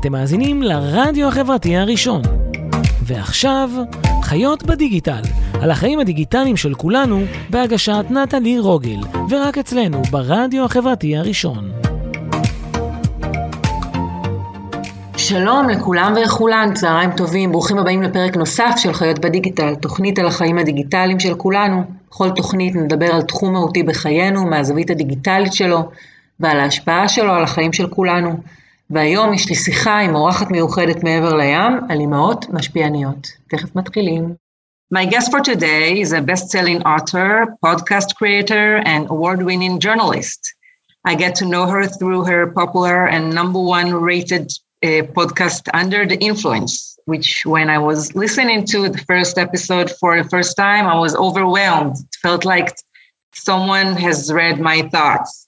אתם 0.00 0.12
מאזינים 0.12 0.62
לרדיו 0.62 1.28
החברתי 1.28 1.76
הראשון. 1.76 2.22
ועכשיו, 3.02 3.70
חיות 4.22 4.62
בדיגיטל, 4.62 5.22
על 5.62 5.70
החיים 5.70 6.00
הדיגיטליים 6.00 6.56
של 6.56 6.74
כולנו, 6.74 7.20
בהגשת 7.50 8.04
נטלי 8.10 8.58
רוגל, 8.58 9.00
ורק 9.30 9.58
אצלנו, 9.58 10.02
ברדיו 10.02 10.64
החברתי 10.64 11.16
הראשון. 11.16 11.70
שלום 15.16 15.68
לכולם 15.68 16.12
ולכולן, 16.16 16.74
צהריים 16.74 17.10
טובים, 17.16 17.52
ברוכים 17.52 17.78
הבאים 17.78 18.02
לפרק 18.02 18.36
נוסף 18.36 18.74
של 18.76 18.92
חיות 18.92 19.18
בדיגיטל, 19.18 19.74
תוכנית 19.74 20.18
על 20.18 20.26
החיים 20.26 20.58
הדיגיטליים 20.58 21.20
של 21.20 21.34
כולנו. 21.34 21.84
בכל 22.10 22.30
תוכנית 22.30 22.74
נדבר 22.74 23.14
על 23.14 23.22
תחום 23.22 23.52
מהותי 23.52 23.82
בחיינו, 23.82 24.46
מהזווית 24.46 24.90
הדיגיטלית 24.90 25.52
שלו, 25.52 25.90
ועל 26.40 26.60
ההשפעה 26.60 27.08
שלו 27.08 27.32
על 27.32 27.42
החיים 27.42 27.72
של 27.72 27.86
כולנו. 27.86 28.36
והיום 28.89 29.33
יש 29.33 29.49
לי 29.49 29.55
שיחה 29.55 29.99
עם 29.99 30.15
אורחת 30.15 30.51
מיוחדת 30.51 31.03
מעבר 31.03 31.35
לים 31.35 31.79
על 31.89 31.99
אימהות 31.99 32.45
משפיעניות. 32.49 33.27
תכף 33.49 33.75
מתחילים. 33.75 34.35
My 34.93 35.05
guest 35.05 35.31
for 35.31 35.41
today 35.41 35.99
is 35.99 36.11
a 36.13 36.21
best-selling 36.21 36.81
author, 36.83 37.57
podcast 37.65 38.09
creator, 38.19 38.67
and 38.85 39.09
award-winning 39.09 39.79
journalist. 39.79 40.41
I 41.05 41.15
get 41.15 41.33
to 41.39 41.45
know 41.45 41.65
her 41.73 41.85
through 41.87 42.23
her 42.25 42.47
popular 42.51 43.07
and 43.07 43.33
number 43.33 43.59
one 43.59 43.89
rated 43.93 44.51
uh, 44.83 45.01
podcast, 45.17 45.63
Under 45.73 46.05
the 46.05 46.17
Influence, 46.17 46.97
which 47.05 47.29
when 47.45 47.67
I 47.69 47.79
was 47.79 48.15
listening 48.15 48.65
to 48.65 48.89
the 48.89 49.03
first 49.09 49.37
episode 49.37 49.89
for 49.99 50.11
the 50.21 50.29
first 50.29 50.55
time, 50.55 50.85
I 50.85 50.97
was 51.05 51.15
overwhelmed. 51.15 51.95
It 51.97 52.15
felt 52.21 52.45
like 52.45 52.75
someone 53.33 53.95
has 53.95 54.31
read 54.31 54.59
my 54.59 54.83
thoughts. 54.93 55.47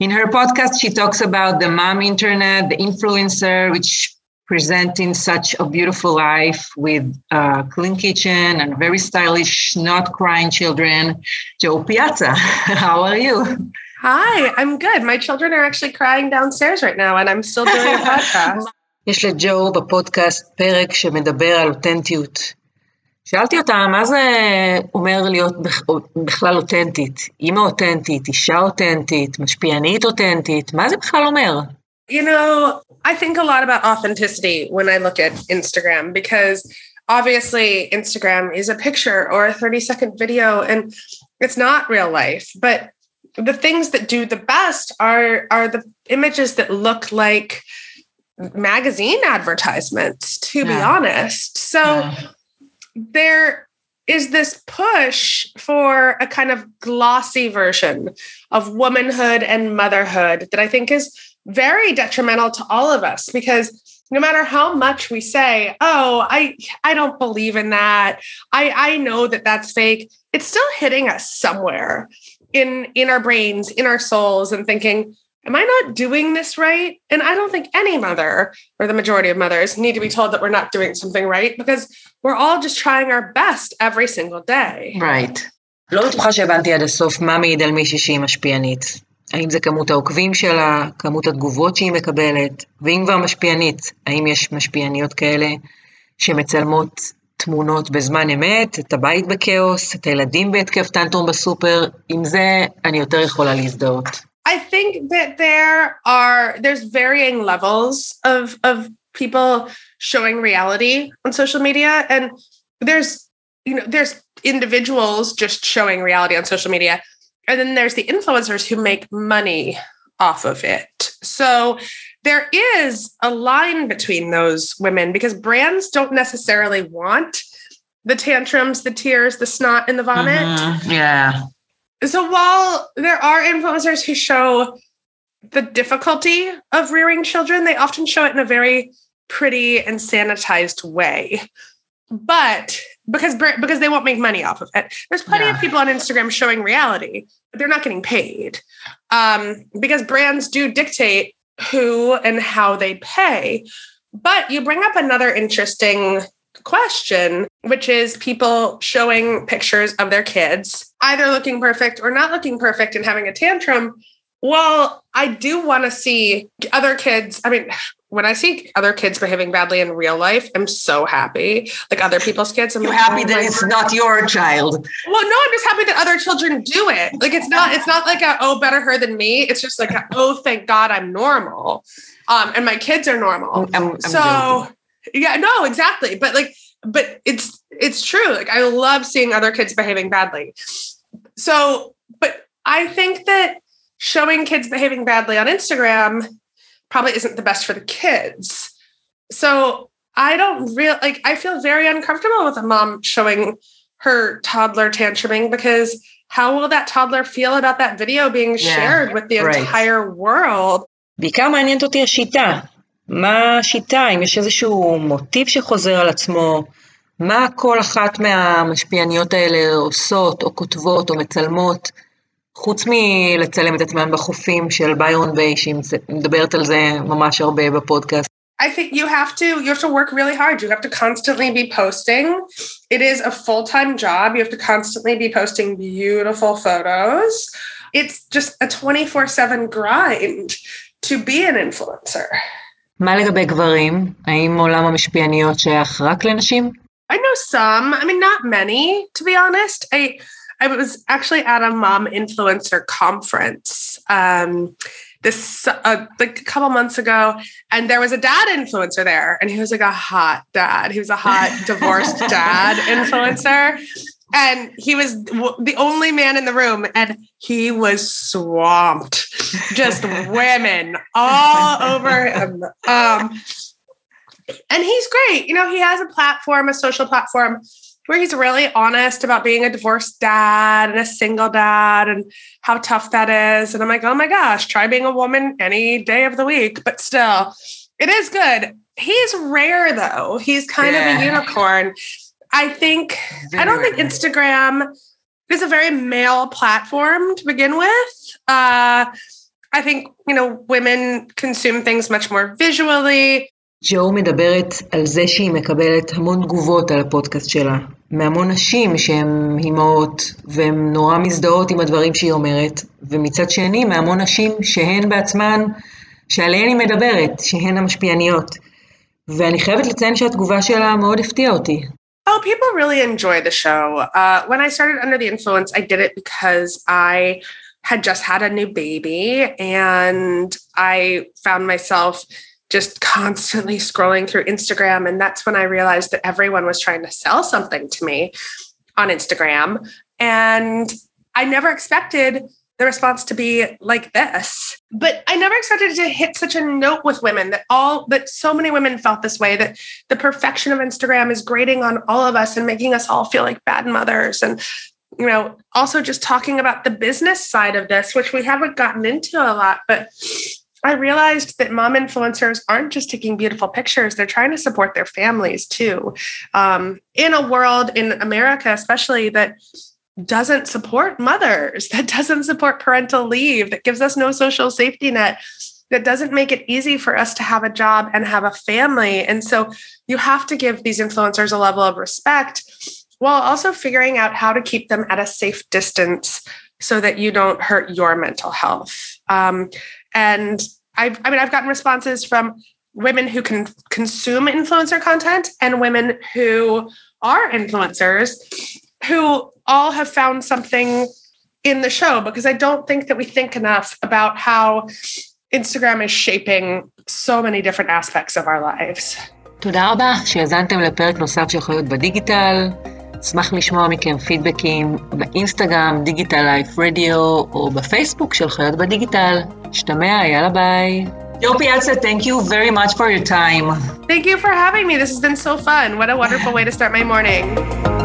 In 0.00 0.10
her 0.10 0.26
podcast, 0.28 0.80
she 0.80 0.88
talks 0.88 1.20
about 1.20 1.60
the 1.60 1.68
mom 1.68 2.00
internet, 2.00 2.70
the 2.70 2.76
influencer, 2.78 3.70
which 3.70 4.16
presenting 4.46 5.12
such 5.12 5.54
a 5.60 5.64
beautiful 5.68 6.14
life 6.14 6.70
with 6.74 7.04
a 7.30 7.64
clean 7.70 7.96
kitchen 7.96 8.60
and 8.62 8.78
very 8.78 8.98
stylish, 8.98 9.76
not 9.76 10.10
crying 10.12 10.50
children. 10.50 11.22
Jo 11.60 11.84
Piazza, 11.84 12.32
how 12.84 13.02
are 13.02 13.18
you? 13.18 13.36
Hi, 14.00 14.52
I'm 14.56 14.78
good. 14.78 15.02
My 15.02 15.18
children 15.18 15.52
are 15.52 15.62
actually 15.62 15.92
crying 15.92 16.30
downstairs 16.30 16.82
right 16.82 16.96
now, 16.96 17.18
and 17.18 17.28
I'm 17.28 17.42
still 17.42 17.66
doing 17.66 17.94
a 17.94 17.98
podcast. 18.10 18.66
יש 19.06 19.24
לג'ו 19.24 19.72
בפודקאסט 19.72 20.56
פרק 20.56 20.92
שמדבר 20.92 21.54
על 21.60 21.68
אותנטיות, 21.68 22.52
שאלתי 23.29 23.57
אותה, 23.57 23.85
מה 23.91 24.05
זה 24.05 24.19
אומר 24.93 25.21
להיות 25.29 25.53
בכלל 26.15 26.55
אותנטית? 26.57 27.19
אימא 27.39 27.59
אותנטית, 27.59 28.27
אישה 28.27 28.59
אותנטית, 28.59 29.39
משפיענית 29.39 30.05
אותנטית, 30.05 30.73
מה 30.73 30.89
זה 30.89 30.97
בכלל 30.97 31.25
אומר? 31.25 31.59
You 32.11 32.21
know, 32.21 32.81
I 33.03 33.15
think 33.15 33.37
a 33.37 33.43
lot 33.43 33.63
about 33.63 33.83
authenticity 33.83 34.67
when 34.69 34.87
I 34.89 34.97
look 34.97 35.19
at 35.19 35.33
Instagram 35.57 36.13
because 36.13 36.59
obviously 37.09 37.89
Instagram 37.91 38.55
is 38.55 38.69
a 38.69 38.75
picture 38.75 39.31
or 39.31 39.47
a 39.47 39.53
30 39.53 39.79
second 39.79 40.11
video 40.19 40.61
and 40.61 40.93
it's 41.39 41.57
not 41.57 41.89
real 41.89 42.11
life. 42.11 42.47
But 42.59 42.91
the 43.37 43.53
things 43.53 43.89
that 43.89 44.07
do 44.07 44.27
the 44.27 44.41
best 44.55 44.93
are 44.99 45.47
are 45.49 45.67
the 45.67 45.81
images 46.09 46.55
that 46.57 46.69
look 46.69 47.11
like 47.11 47.63
magazine 48.53 49.21
advertisements, 49.25 50.37
to 50.49 50.59
yeah. 50.59 50.71
be 50.73 50.77
honest. 50.93 51.57
So 51.57 51.81
yeah 51.81 52.15
there 53.10 53.68
is 54.06 54.30
this 54.30 54.62
push 54.66 55.46
for 55.56 56.16
a 56.20 56.26
kind 56.26 56.50
of 56.50 56.66
glossy 56.80 57.48
version 57.48 58.10
of 58.50 58.74
womanhood 58.74 59.42
and 59.42 59.76
motherhood 59.76 60.48
that 60.50 60.58
I 60.58 60.66
think 60.66 60.90
is 60.90 61.16
very 61.46 61.92
detrimental 61.92 62.50
to 62.50 62.64
all 62.68 62.90
of 62.90 63.04
us 63.04 63.28
because 63.32 64.02
no 64.10 64.20
matter 64.20 64.42
how 64.42 64.74
much 64.74 65.10
we 65.10 65.20
say 65.20 65.76
oh 65.80 66.26
i 66.28 66.56
i 66.84 66.92
don't 66.92 67.18
believe 67.18 67.56
in 67.56 67.70
that. 67.70 68.20
I 68.52 68.70
i 68.70 68.96
know 68.96 69.26
that 69.26 69.44
that's 69.44 69.72
fake 69.72 70.10
it's 70.32 70.46
still 70.46 70.62
hitting 70.78 71.08
us 71.08 71.32
somewhere 71.32 72.08
in 72.52 72.88
in 72.94 73.08
our 73.08 73.20
brains 73.20 73.70
in 73.70 73.86
our 73.86 73.98
souls 73.98 74.52
and 74.52 74.66
thinking 74.66 75.16
am 75.47 75.55
I 75.55 75.63
not 75.73 75.95
doing 75.95 76.33
this 76.33 76.57
right? 76.57 76.93
And 77.09 77.21
I 77.21 77.35
don't 77.35 77.51
think 77.51 77.67
any 77.73 77.97
mother 77.97 78.53
or 78.79 78.87
the 78.87 78.93
majority 78.93 79.29
of 79.29 79.37
mothers 79.37 79.77
need 79.77 79.93
to 79.93 80.01
be 80.07 80.09
told 80.09 80.31
that 80.31 80.41
we're 80.41 80.57
not 80.59 80.71
doing 80.71 80.95
something 80.95 81.25
right 81.25 81.53
because 81.57 81.83
we're 82.23 82.35
all 82.35 82.57
just 82.61 82.77
trying 82.77 83.11
our 83.11 83.31
best 83.33 83.73
every 83.79 84.07
single 84.07 84.41
day. 84.41 84.97
Right. 84.99 85.39
לא 85.91 86.07
בטוחה 86.07 86.31
שהבנתי 86.31 86.73
עד 86.73 86.81
הסוף 86.81 87.21
מה 87.21 87.37
מעיד 87.37 87.61
על 87.61 87.71
מישהי 87.71 87.99
שהיא 87.99 88.19
משפיענית. 88.19 89.01
האם 89.33 89.49
זה 89.49 89.59
כמות 89.59 89.89
העוקבים 89.89 90.33
שלה, 90.33 90.89
כמות 90.99 91.27
התגובות 91.27 91.75
שהיא 91.75 91.91
מקבלת, 91.91 92.65
ואם 92.81 93.01
כבר 93.05 93.17
משפיענית, 93.17 93.93
האם 94.07 94.27
יש 94.27 94.51
משפיעניות 94.51 95.13
כאלה 95.13 95.47
שמצלמות 96.17 97.01
תמונות 97.37 97.91
בזמן 97.91 98.29
אמת, 98.29 98.79
את 98.79 98.93
הבית 98.93 99.27
בכאוס, 99.27 99.95
את 99.95 100.05
הילדים 100.05 100.51
בהתקף 100.51 100.89
טנטרום 100.89 101.25
בסופר, 101.25 101.85
עם 102.09 102.25
זה 102.25 102.65
אני 102.85 102.99
יותר 102.99 103.19
יכולה 103.19 103.55
להזדהות. 103.55 104.07
I 104.44 104.58
think 104.58 105.10
that 105.10 105.38
there 105.38 106.00
are 106.06 106.56
there's 106.60 106.84
varying 106.84 107.44
levels 107.44 108.18
of 108.24 108.58
of 108.64 108.88
people 109.12 109.68
showing 109.98 110.40
reality 110.40 111.12
on 111.24 111.32
social 111.32 111.60
media 111.60 112.06
and 112.08 112.30
there's 112.80 113.28
you 113.64 113.74
know 113.74 113.84
there's 113.86 114.22
individuals 114.42 115.32
just 115.32 115.64
showing 115.64 116.00
reality 116.02 116.36
on 116.36 116.44
social 116.44 116.70
media 116.70 117.02
and 117.46 117.60
then 117.60 117.74
there's 117.74 117.94
the 117.94 118.04
influencers 118.04 118.66
who 118.66 118.76
make 118.80 119.10
money 119.10 119.76
off 120.18 120.44
of 120.44 120.62
it. 120.64 120.88
So 121.22 121.78
there 122.22 122.48
is 122.52 123.14
a 123.22 123.34
line 123.34 123.88
between 123.88 124.30
those 124.30 124.74
women 124.78 125.12
because 125.12 125.34
brands 125.34 125.88
don't 125.88 126.12
necessarily 126.12 126.82
want 126.82 127.42
the 128.04 128.14
tantrums, 128.14 128.82
the 128.82 128.90
tears, 128.90 129.38
the 129.38 129.46
snot, 129.46 129.88
and 129.88 129.98
the 129.98 130.02
vomit. 130.02 130.40
Mm-hmm. 130.40 130.90
Yeah 130.90 131.42
so 132.04 132.30
while 132.30 132.90
there 132.96 133.22
are 133.22 133.42
influencers 133.42 134.04
who 134.04 134.14
show 134.14 134.78
the 135.42 135.62
difficulty 135.62 136.50
of 136.72 136.90
rearing 136.90 137.24
children, 137.24 137.64
they 137.64 137.76
often 137.76 138.06
show 138.06 138.24
it 138.24 138.32
in 138.32 138.38
a 138.38 138.44
very 138.44 138.92
pretty 139.28 139.80
and 139.80 139.98
sanitized 139.98 140.84
way. 140.84 141.40
But 142.10 142.80
because 143.08 143.36
because 143.36 143.80
they 143.80 143.88
won't 143.88 144.04
make 144.04 144.18
money 144.18 144.42
off 144.44 144.60
of 144.60 144.70
it, 144.74 144.92
there's 145.08 145.22
plenty 145.22 145.44
yeah. 145.44 145.54
of 145.54 145.60
people 145.60 145.78
on 145.78 145.86
Instagram 145.86 146.30
showing 146.30 146.62
reality. 146.62 147.26
But 147.52 147.58
they're 147.58 147.68
not 147.68 147.82
getting 147.82 148.02
paid 148.02 148.60
um, 149.10 149.64
because 149.78 150.02
brands 150.02 150.48
do 150.48 150.72
dictate 150.72 151.34
who 151.70 152.14
and 152.14 152.40
how 152.40 152.76
they 152.76 152.96
pay. 152.96 153.64
But 154.12 154.50
you 154.50 154.62
bring 154.62 154.82
up 154.82 154.96
another 154.96 155.32
interesting 155.32 156.20
question, 156.64 157.46
which 157.62 157.88
is 157.88 158.16
people 158.16 158.80
showing 158.80 159.46
pictures 159.46 159.94
of 159.94 160.10
their 160.10 160.22
kids, 160.22 160.89
either 161.00 161.26
looking 161.26 161.60
perfect 161.60 162.00
or 162.02 162.10
not 162.10 162.30
looking 162.30 162.58
perfect 162.58 162.94
and 162.94 163.04
having 163.04 163.28
a 163.28 163.32
tantrum. 163.32 164.00
Well, 164.42 165.04
I 165.12 165.28
do 165.28 165.66
want 165.66 165.84
to 165.84 165.90
see 165.90 166.48
other 166.72 166.94
kids. 166.94 167.42
I 167.44 167.50
mean, 167.50 167.68
when 168.08 168.24
I 168.24 168.32
see 168.32 168.70
other 168.74 168.92
kids 168.92 169.18
behaving 169.18 169.52
badly 169.52 169.80
in 169.80 169.92
real 169.92 170.16
life, 170.16 170.50
I'm 170.54 170.66
so 170.66 171.04
happy. 171.04 171.70
Like 171.90 172.02
other 172.02 172.18
people's 172.18 172.50
kids, 172.50 172.74
I'm 172.74 172.82
You're 172.82 172.90
like, 172.92 173.00
happy 173.00 173.22
oh 173.24 173.28
that 173.28 173.44
it's 173.44 173.60
God. 173.60 173.68
not 173.68 173.92
your 173.92 174.26
child. 174.26 174.88
Well, 175.06 175.22
no, 175.22 175.36
I'm 175.46 175.52
just 175.52 175.66
happy 175.66 175.84
that 175.84 175.98
other 176.00 176.18
children 176.18 176.62
do 176.62 176.88
it. 176.88 177.20
Like 177.20 177.34
it's 177.34 177.48
not, 177.48 177.72
it's 177.72 177.86
not 177.86 178.06
like 178.06 178.22
a, 178.22 178.38
oh, 178.40 178.58
better 178.58 178.80
her 178.80 178.98
than 178.98 179.16
me. 179.16 179.42
It's 179.42 179.60
just 179.60 179.78
like 179.78 179.90
a, 179.90 180.06
oh, 180.14 180.36
thank 180.42 180.66
God 180.66 180.90
I'm 180.90 181.12
normal. 181.12 181.84
Um, 182.28 182.52
and 182.56 182.64
my 182.64 182.76
kids 182.76 183.08
are 183.08 183.20
normal. 183.20 183.68
I'm, 183.74 183.92
I'm 183.92 184.00
so 184.00 184.68
yeah, 185.14 185.36
no, 185.36 185.64
exactly. 185.64 186.16
But 186.16 186.34
like, 186.34 186.54
but 186.82 187.20
it's 187.24 187.62
it's 187.70 188.04
true. 188.04 188.32
Like 188.32 188.48
I 188.48 188.66
love 188.68 189.06
seeing 189.06 189.32
other 189.32 189.52
kids 189.52 189.74
behaving 189.74 190.10
badly. 190.10 190.54
So, 191.39 191.95
but 192.19 192.47
I 192.65 192.87
think 192.87 193.25
that 193.25 193.59
showing 193.97 194.45
kids 194.45 194.69
behaving 194.69 195.05
badly 195.05 195.37
on 195.37 195.47
Instagram 195.47 196.27
probably 196.89 197.15
isn't 197.15 197.35
the 197.35 197.41
best 197.41 197.65
for 197.65 197.73
the 197.73 197.81
kids. 197.81 198.71
So 199.31 199.89
I 200.15 200.37
don't 200.37 200.75
real 200.75 200.97
like 201.01 201.21
I 201.25 201.35
feel 201.35 201.61
very 201.61 201.87
uncomfortable 201.87 202.45
with 202.45 202.57
a 202.57 202.63
mom 202.63 203.01
showing 203.01 203.55
her 203.97 204.39
toddler 204.41 204.89
tantruming 204.91 205.49
because 205.51 205.89
how 206.27 206.57
will 206.57 206.69
that 206.69 206.87
toddler 206.87 207.23
feel 207.23 207.55
about 207.55 207.77
that 207.79 207.97
video 207.97 208.29
being 208.29 208.51
yeah, 208.51 208.75
shared 208.75 209.13
with 209.13 209.27
the 209.29 209.39
right. 209.39 209.57
entire 209.57 210.09
world? 210.13 210.85
בעיקר 211.17 211.49
מעניינת 211.49 211.83
אותי 211.83 212.03
השיטה. 212.03 212.59
מה 213.07 213.57
השיטה, 213.59 214.09
אם 214.09 214.21
יש 214.21 214.37
איזשהו 214.37 214.99
מוטיב 214.99 215.47
שחוזר 215.47 215.99
על 216.01 216.09
עצמו, 216.09 216.63
מה 217.20 217.46
כל 217.54 217.80
אחת 217.80 218.18
מהמשפיעניות 218.18 219.34
האלה 219.34 219.74
עושות, 219.74 220.42
או 220.42 220.54
כותבות, 220.54 221.10
או 221.10 221.14
מצלמות, 221.14 221.90
חוץ 222.54 222.84
מלצלם 222.86 223.74
את 223.74 223.80
עצמן 223.80 224.10
בחופים 224.10 224.70
של 224.70 224.94
ביירון 224.94 225.34
ביי, 225.34 225.56
שהיא 225.56 225.74
מדברת 226.08 226.54
על 226.54 226.64
זה 226.64 226.92
ממש 227.04 227.40
הרבה 227.40 227.70
בפודקאסט. 227.70 228.30
I 228.62 228.68
think 228.76 228.92
you 228.92 229.06
have 229.06 229.32
to 229.40 229.46
you 229.64 229.68
have 229.74 229.82
to 229.86 229.90
work 229.98 230.10
really 230.12 230.36
hard. 230.36 230.56
You 230.62 230.68
have 230.68 230.84
to 230.88 230.92
constantly 231.04 231.50
be 231.50 231.64
posting. 231.80 232.26
It 232.94 233.00
is 233.10 233.18
a 233.30 233.32
full-time 233.46 233.92
job. 234.04 234.26
You 234.34 234.40
have 234.44 234.54
to 234.56 234.62
constantly 234.72 235.14
be 235.24 235.28
posting 235.40 235.68
beautiful 235.76 236.52
photos. 236.66 237.34
It's 237.98 238.16
just 238.36 238.50
a 238.64 238.66
24/7 238.66 239.70
grind 239.76 240.48
to 241.08 241.14
be 241.28 241.38
an 241.50 241.56
influencer. 241.66 242.28
מה 243.00 243.16
לגבי 243.16 243.44
גברים? 243.44 244.12
האם 244.26 244.58
עולם 244.58 244.84
המשפיעניות 244.84 245.58
שייך 245.58 246.00
רק 246.00 246.24
לנשים? 246.24 246.70
I 247.10 247.16
know 247.16 247.34
some. 247.34 247.92
I 247.92 248.04
mean, 248.04 248.20
not 248.20 248.44
many, 248.44 249.06
to 249.14 249.24
be 249.24 249.34
honest. 249.36 249.84
I 249.92 250.20
I 250.60 250.68
was 250.68 251.04
actually 251.08 251.40
at 251.40 251.62
a 251.62 251.70
mom 251.70 252.06
influencer 252.06 252.86
conference 252.86 253.98
um, 254.10 254.76
this 255.22 255.66
uh, 255.66 256.06
like 256.18 256.40
a 256.40 256.44
couple 256.44 256.68
months 256.70 256.98
ago, 256.98 257.34
and 257.70 257.90
there 257.90 258.00
was 258.00 258.12
a 258.12 258.16
dad 258.16 258.48
influencer 258.48 259.04
there, 259.04 259.38
and 259.40 259.50
he 259.50 259.58
was 259.58 259.70
like 259.70 259.80
a 259.80 259.92
hot 259.92 260.44
dad. 260.52 260.92
He 260.92 260.98
was 260.98 261.10
a 261.10 261.16
hot 261.16 261.50
divorced 261.66 262.18
dad 262.18 262.76
influencer, 262.76 263.78
and 264.32 264.72
he 264.78 264.94
was 264.94 265.22
the 265.24 265.74
only 265.76 266.12
man 266.12 266.36
in 266.36 266.44
the 266.44 266.54
room, 266.54 266.86
and 266.94 267.18
he 267.38 267.70
was 267.70 268.10
swamped, 268.10 269.26
just 269.74 270.04
women 270.04 270.96
all 271.14 271.82
over 271.82 272.26
him. 272.26 272.62
Um, 272.86 273.40
and 274.70 274.82
he's 274.82 275.08
great. 275.08 275.48
You 275.48 275.54
know, 275.54 275.70
he 275.70 275.78
has 275.80 276.00
a 276.00 276.06
platform, 276.06 276.68
a 276.68 276.74
social 276.74 277.06
platform 277.06 277.60
where 278.06 278.18
he's 278.18 278.34
really 278.34 278.72
honest 278.72 279.22
about 279.22 279.44
being 279.44 279.64
a 279.64 279.70
divorced 279.70 280.18
dad 280.20 280.90
and 280.90 280.98
a 280.98 281.06
single 281.06 281.48
dad 281.48 282.08
and 282.08 282.30
how 282.62 282.78
tough 282.78 283.12
that 283.12 283.30
is. 283.30 283.72
And 283.72 283.82
I'm 283.82 283.88
like, 283.88 284.02
oh 284.02 284.14
my 284.14 284.26
gosh, 284.26 284.66
try 284.66 284.86
being 284.86 285.04
a 285.04 285.12
woman 285.12 285.56
any 285.60 286.02
day 286.02 286.24
of 286.24 286.36
the 286.36 286.44
week. 286.44 286.82
But 286.82 287.00
still, 287.00 287.54
it 287.98 288.08
is 288.08 288.28
good. 288.28 288.76
He's 288.96 289.34
rare 289.38 289.94
though. 289.94 290.38
He's 290.38 290.66
kind 290.66 290.94
yeah. 290.94 291.14
of 291.14 291.20
a 291.20 291.24
unicorn. 291.24 291.94
I 292.52 292.68
think, 292.68 293.16
very 293.50 293.62
I 293.62 293.64
don't 293.64 293.80
think 293.80 293.96
Instagram 293.96 294.88
is 295.48 295.62
a 295.62 295.68
very 295.68 295.90
male 295.90 296.48
platform 296.48 297.36
to 297.36 297.44
begin 297.44 297.76
with. 297.76 298.36
Uh, 298.48 299.06
I 299.72 299.82
think, 299.82 300.08
you 300.26 300.34
know, 300.34 300.64
women 300.68 301.28
consume 301.36 301.82
things 301.82 302.10
much 302.10 302.30
more 302.30 302.56
visually. 302.56 303.52
ג'ו 303.84 304.12
מדברת 304.12 304.74
על 304.90 305.06
זה 305.06 305.26
שהיא 305.26 305.50
מקבלת 305.50 306.12
המון 306.14 306.42
תגובות 306.42 306.90
על 306.90 307.00
הפודקאסט 307.00 307.50
שלה, 307.50 307.76
מהמון 308.10 308.50
נשים 308.50 308.98
שהן 308.98 309.56
אימהות, 309.64 310.22
והן 310.44 310.92
נורא 310.92 311.18
מזדהות 311.18 311.70
עם 311.70 311.80
הדברים 311.80 312.14
שהיא 312.14 312.32
אומרת, 312.32 312.80
ומצד 313.10 313.50
שני 313.50 313.84
מהמון 313.84 314.20
נשים 314.20 314.52
שהן 314.62 315.08
בעצמן, 315.08 315.64
שעליהן 316.28 316.68
היא 316.68 316.76
מדברת, 316.76 317.40
שהן 317.42 317.76
המשפיעניות. 317.76 318.50
ואני 319.28 319.60
חייבת 319.60 319.86
לציין 319.86 320.16
שהתגובה 320.16 320.62
שלה 320.62 320.96
מאוד 320.96 321.20
הפתיעה 321.20 321.52
אותי. 321.52 321.80
Oh, 322.28 322.40
people 322.42 322.70
really 322.76 323.00
enjoy 323.00 323.40
the 323.40 323.50
show. 323.50 323.84
Uh, 324.14 324.40
when 324.50 324.60
I 324.60 324.68
started 324.68 324.98
Under 325.04 325.18
the 325.18 325.28
Influence, 325.34 325.72
I 325.74 325.80
did 325.80 326.00
it 326.06 326.12
because 326.14 326.70
I 326.86 327.40
had 327.90 328.04
just 328.04 328.22
had 328.30 328.42
a 328.42 328.50
new 328.58 328.68
baby 328.82 329.24
and 329.58 330.50
I 330.76 331.26
found 331.44 331.66
myself 331.66 332.14
just 332.70 333.00
constantly 333.00 333.76
scrolling 333.76 334.28
through 334.28 334.44
Instagram. 334.44 335.08
And 335.08 335.20
that's 335.20 335.44
when 335.44 335.56
I 335.56 335.64
realized 335.64 336.12
that 336.12 336.24
everyone 336.24 336.64
was 336.64 336.80
trying 336.80 337.04
to 337.04 337.10
sell 337.10 337.42
something 337.42 337.88
to 337.90 338.04
me 338.04 338.32
on 338.96 339.08
Instagram. 339.08 339.90
And 340.18 340.92
I 341.34 341.44
never 341.44 341.70
expected 341.70 342.44
the 342.78 342.86
response 342.86 343.24
to 343.24 343.34
be 343.34 343.76
like 343.80 344.12
this. 344.14 344.80
But 344.90 345.22
I 345.26 345.36
never 345.36 345.54
expected 345.54 345.94
to 345.96 346.08
hit 346.08 346.36
such 346.36 346.54
a 346.54 346.64
note 346.64 347.04
with 347.04 347.22
women 347.22 347.50
that 347.50 347.64
all 347.68 348.06
that 348.06 348.28
so 348.28 348.54
many 348.54 348.70
women 348.70 348.96
felt 348.96 349.20
this 349.20 349.38
way 349.38 349.54
that 349.56 349.78
the 350.08 350.16
perfection 350.16 350.72
of 350.72 350.78
Instagram 350.78 351.30
is 351.30 351.42
grating 351.42 351.82
on 351.82 351.98
all 352.08 352.26
of 352.26 352.36
us 352.36 352.56
and 352.56 352.66
making 352.66 352.94
us 352.94 353.08
all 353.08 353.26
feel 353.26 353.42
like 353.42 353.62
bad 353.66 353.86
mothers 353.86 354.42
and 354.42 354.62
you 355.18 355.26
know 355.26 355.58
also 355.74 356.00
just 356.00 356.22
talking 356.22 356.58
about 356.58 356.84
the 356.84 356.90
business 356.90 357.44
side 357.44 357.76
of 357.76 357.88
this 357.88 358.14
which 358.14 358.32
we 358.32 358.44
haven't 358.44 358.76
gotten 358.76 359.04
into 359.04 359.36
a 359.36 359.52
lot 359.52 359.80
but 359.88 360.08
I 360.82 360.94
realized 360.94 361.58
that 361.58 361.72
mom 361.72 361.94
influencers 361.94 362.60
aren't 362.68 362.92
just 362.92 363.10
taking 363.10 363.36
beautiful 363.36 363.68
pictures, 363.68 364.14
they're 364.14 364.26
trying 364.26 364.50
to 364.50 364.58
support 364.58 364.94
their 364.94 365.06
families 365.06 365.66
too. 365.66 366.14
Um, 366.54 367.00
in 367.14 367.34
a 367.34 367.46
world 367.46 367.90
in 367.94 368.12
America, 368.12 368.72
especially 368.72 369.28
that 369.30 369.56
doesn't 370.24 370.68
support 370.68 371.20
mothers, 371.20 371.88
that 371.92 372.08
doesn't 372.08 372.44
support 372.44 372.80
parental 372.80 373.26
leave, 373.26 373.70
that 373.70 373.84
gives 373.84 374.00
us 374.00 374.16
no 374.16 374.32
social 374.32 374.70
safety 374.70 375.10
net, 375.10 375.40
that 375.90 376.04
doesn't 376.04 376.32
make 376.32 376.52
it 376.52 376.64
easy 376.68 376.96
for 376.96 377.16
us 377.16 377.34
to 377.34 377.42
have 377.42 377.64
a 377.64 377.70
job 377.70 378.08
and 378.12 378.24
have 378.24 378.44
a 378.44 378.50
family. 378.50 379.24
And 379.24 379.42
so 379.42 379.72
you 380.06 380.16
have 380.18 380.46
to 380.46 380.56
give 380.56 380.82
these 380.82 381.00
influencers 381.00 381.52
a 381.52 381.58
level 381.58 381.82
of 381.82 381.96
respect 381.96 382.62
while 383.18 383.42
also 383.42 383.72
figuring 383.72 384.16
out 384.16 384.34
how 384.34 384.52
to 384.52 384.62
keep 384.62 384.88
them 384.88 385.04
at 385.10 385.18
a 385.18 385.26
safe 385.26 385.68
distance 385.68 386.42
so 386.80 387.00
that 387.00 387.18
you 387.18 387.30
don't 387.30 387.60
hurt 387.60 387.90
your 387.90 388.16
mental 388.16 388.50
health. 388.50 388.99
Um, 389.29 389.69
and 390.13 390.61
I've, 390.95 391.19
I 391.23 391.29
mean, 391.29 391.39
I've 391.39 391.51
gotten 391.51 391.69
responses 391.69 392.25
from 392.25 392.61
women 392.93 393.27
who 393.27 393.41
can 393.41 393.67
consume 393.89 394.47
influencer 394.47 395.01
content 395.01 395.49
and 395.61 395.81
women 395.81 396.17
who 396.33 396.89
are 397.21 397.51
influencers 397.51 398.29
who 399.07 399.51
all 399.67 399.91
have 399.91 400.09
found 400.09 400.43
something 400.43 401.07
in 401.63 401.81
the 401.81 401.89
show 401.89 402.21
because 402.21 402.45
I 402.45 402.53
don't 402.53 402.87
think 402.87 403.07
that 403.07 403.17
we 403.17 403.25
think 403.25 403.55
enough 403.55 403.97
about 404.01 404.37
how 404.37 404.87
Instagram 405.53 406.03
is 406.03 406.11
shaping 406.11 406.91
so 407.07 407.41
many 407.41 407.61
different 407.61 407.89
aspects 407.89 408.35
of 408.37 408.47
our 408.47 408.61
lives. 408.61 409.17
תודה 409.59 409.91
רבה 409.91 410.13
שהאזנתם 410.25 410.79
לפרק 410.79 411.17
נוסף 411.17 411.45
של 411.49 411.61
חיות 411.61 411.85
בדיגיטל. 411.85 412.69
אשמח 413.20 413.52
לשמוע 413.52 413.88
מכם 413.88 414.18
פידבקים 414.18 414.96
באינסטגרם, 415.12 416.00
דיגיטל 416.04 416.42
לייף 416.42 416.78
רדיו, 416.78 417.18
או 417.52 417.70
בפייסבוק 417.70 418.34
של 418.34 418.48
חיות 418.48 418.74
בדיגיטל. 418.74 419.38
השתמע, 419.70 420.26
יאללה 420.26 420.48
ביי. 420.48 421.06
Yo 421.42 421.54
Piazza, 421.54 421.94
thank 421.94 422.26
you 422.26 422.42
very 422.42 422.70
much 422.70 422.92
for 422.98 423.08
your 423.10 423.24
time. 423.24 423.66
Thank 424.06 424.26
you 424.26 424.36
for 424.36 424.50
having 424.50 424.86
me. 424.86 424.98
This 424.98 425.10
has 425.14 425.20
been 425.20 425.36
so 425.36 425.56
fun. 425.56 425.96
What 425.96 426.10
a 426.10 426.16
wonderful 426.22 426.52
way 426.52 426.64
to 426.64 426.72
start 426.72 426.92
my 426.92 427.02
morning. 427.02 427.99